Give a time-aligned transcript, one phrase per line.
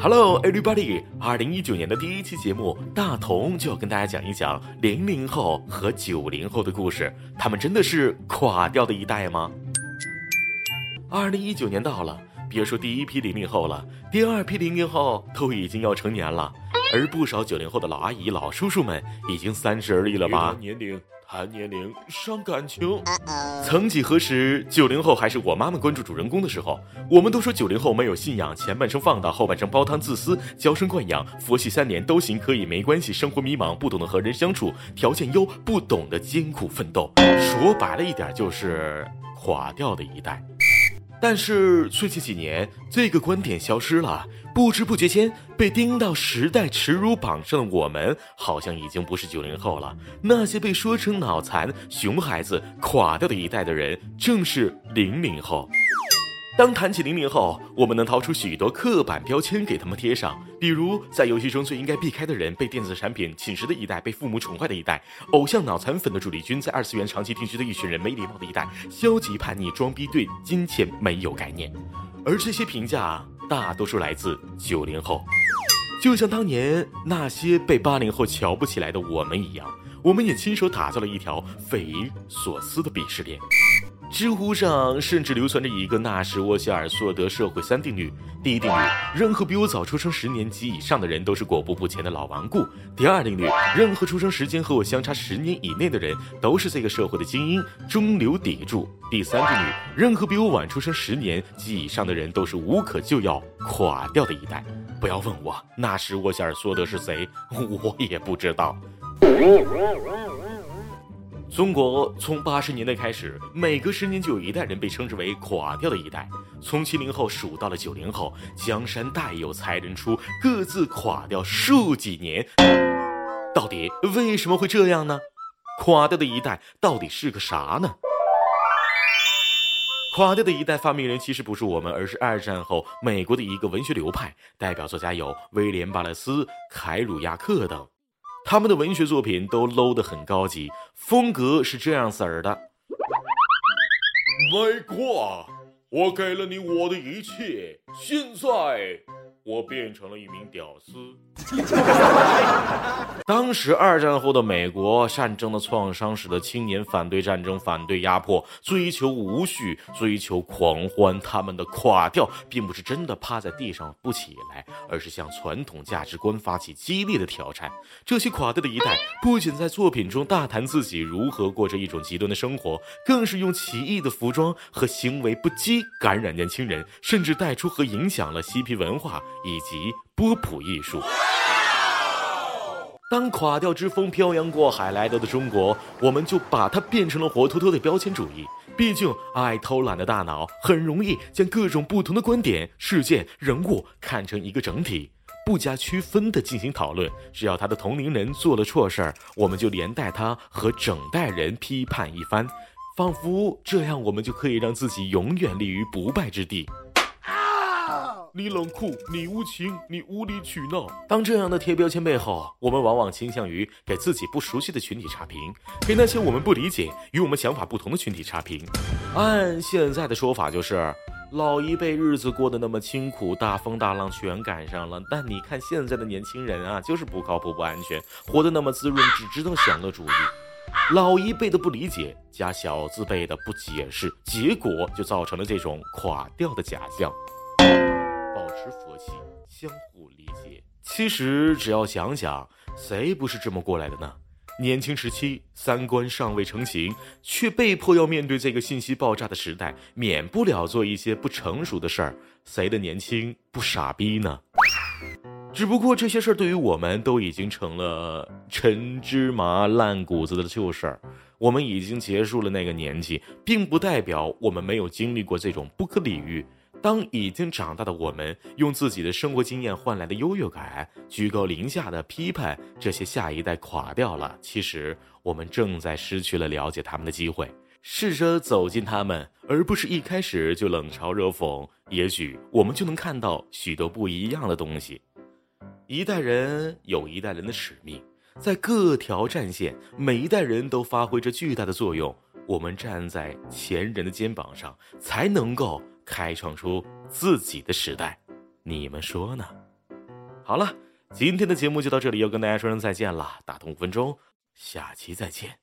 [0.00, 1.04] Hello, everybody！
[1.20, 7.14] 二零一九年的第一期节目，大同就要跟大家讲一讲零零后和九零后的故事。
[7.38, 9.50] 他们真的是垮掉的一代吗？
[11.08, 16.52] 二零一九年到了，别说第一批零零后了，第二批零零后都已经要成年了，
[16.92, 20.56] 而不少九零后的老阿姨、老叔叔们已经三十而立了吧？
[20.60, 21.00] 年龄。
[21.32, 23.00] 谈年龄伤感情。
[23.64, 33.12] 曾几何时，九零后还是我妈妈关注主人公的时候，我们都说九零后没有信仰，前半生放荡，后半生煲汤自私，娇生惯养，佛系三年都行，可以没关系。
[33.12, 37.12] 生活迷茫，不懂得和人相处，条件优，不懂得艰苦奋斗。
[37.38, 40.44] 说白了一点，就是垮掉的一代。
[41.20, 44.26] 但是最近几年，这个观点消失了。
[44.52, 49.96] 不知不觉间，被钉到时代耻辱榜上的我们，好像已经不是九零后了。
[50.22, 55.68] 那些被说成脑残、熊孩子、垮掉的一代的人，正是零零后。
[56.58, 71.72] 当谈起零零后，我们能掏出许多刻板标签给他们贴上，比如在游戏中最应该避开的人，被电子产品侵蚀的一代，被父母宠坏的一代，偶像脑残粉的主力军，在二次元长期定居的一群人，没礼貌的一代，消极叛逆、装逼，对金钱没有概念。
[72.26, 75.24] 而这些评价大多数来自九零后，
[76.02, 79.66] 就像当年那些被八零后瞧不起来的我们一样，
[80.02, 83.38] 我们也亲手打造了一条匪夷所思的鄙视链。
[84.10, 88.74] 知乎上甚至流传着一个纳什沃希尔索德社会三定律：第一定律，
[89.14, 92.62] 任何比我早出生十年及以上的人都是果不不前的老顽固；
[92.96, 104.64] 第二定律，任何出生时间和我相差十年以内的人都是这个社会的精英、中流砥柱；第三定律，任何比我晚出生十年及以上的人都是无可救药、垮掉的一代。
[105.00, 108.76] 不要问我纳什沃希尔索德是谁，我也不知道。
[111.50, 116.28] 中国从八十年代开始，每隔十年就有一代人被称之为垮掉的一代。
[116.62, 122.46] 从七零后数到了九零后，江山代有才人出，各自垮掉数几年。
[123.52, 125.18] 到底为什么会这样呢？
[125.80, 127.96] 垮掉的一代到底是个啥呢？
[130.16, 137.88] 垮掉的一代发明人其实不是我们，而是二战后美国的一个文学流派，代表作家有威廉·巴勒斯、凯鲁亚克等。
[138.44, 142.58] 他们的文学作品都 low 得很高级，风格是这样子儿的：
[144.52, 145.48] 美国，
[145.88, 149.00] 我给了你我的一切，现在。
[149.44, 150.92] 我变成了一名屌丝。
[153.26, 161.18] 当时二战后的美国，战争的创伤使得青年反对战争、反对压迫、追求无序、追求狂欢。
[161.20, 167.70] 他们的垮掉，并不是真的趴在地上不起来，而是向传统价值观发起激烈的挑战。
[168.04, 179.22] 这些垮掉的一代，不仅在作品中大谈自己如何过着一种极端的生活，更是用奇异的服装和行为不羁感染年轻人，甚至带出和影响了嬉皮文化。
[179.44, 181.02] 以及波普艺术。
[183.10, 188.44] 当垮掉之风漂洋过海来到的中国，我们就把它变成了活脱脱的标签主义。
[188.76, 195.10] 毕竟，爱偷懒的大脑很容易将各种不同的观点、事件、人物看成一个整体，
[195.44, 197.10] 不加区分的进行讨论。
[197.32, 202.46] 只要他的同龄人做了错事儿，我们就连带他和整代人批判一番，
[202.96, 206.64] 仿佛这样我们就可以让自己永远立于不败之地。
[208.32, 210.86] 你冷酷，你无情，你无理取闹。
[211.08, 215.38] 当这样的贴标签背后，我们往往倾向于给自己不熟悉的群体差评，
[215.84, 218.64] 给那些我们不理解、与我们想法不同的群体差评。
[219.16, 220.94] 按现在的说法，就是
[221.32, 225.02] 老一辈日子过得那么清苦，大风大浪全赶上了。
[225.10, 230.10] 但你看现在的年轻人啊，就是不靠谱、不安全，活得那么滋润，只知道享乐主义。
[230.92, 237.12] 老一辈的不理解加小字辈的不解释，结果就造成了这种垮掉的假象。
[238.62, 239.12] 持佛系，
[239.48, 240.62] 相互理解。
[240.82, 244.12] 其实只要想想，谁不是这么过来的呢？
[244.60, 252.14] 年轻时期三观尚未成型，却被迫要面对这个信息爆炸的时代，免不了做一些不成熟的事儿。
[252.44, 254.38] 谁的年轻不傻逼呢？
[255.54, 261.00] 只不过这些事儿对于我们都已经成了陈芝麻烂谷子的旧事儿。
[261.38, 266.44] 我们已经结束了那个年纪，并不代表我们没有经历过这种不可理喻。
[266.82, 277.50] 当已经长大的我们用自己的生活经验换来的优越感，居高临下的批判这些下一代垮掉了，其实我们正在失去了了解他们的机会。
[277.82, 285.00] 试着走进他们，而不是一开始就冷嘲热讽，也许我们就能看到许多不一样的东西。
[285.86, 288.02] 一代人有一代人的使命，
[288.38, 292.14] 在各条战线，每一代人都发挥着巨大的作用。
[292.46, 295.82] 我们站在前人的肩膀上，才能够。
[296.10, 298.18] 开创出自己的时代，
[298.64, 299.46] 你们说呢？
[300.44, 300.74] 好了，
[301.14, 303.38] 今天的节目就到这里，要跟大家说声再见了。
[303.44, 304.18] 打通五分钟，
[304.52, 305.56] 下期再见。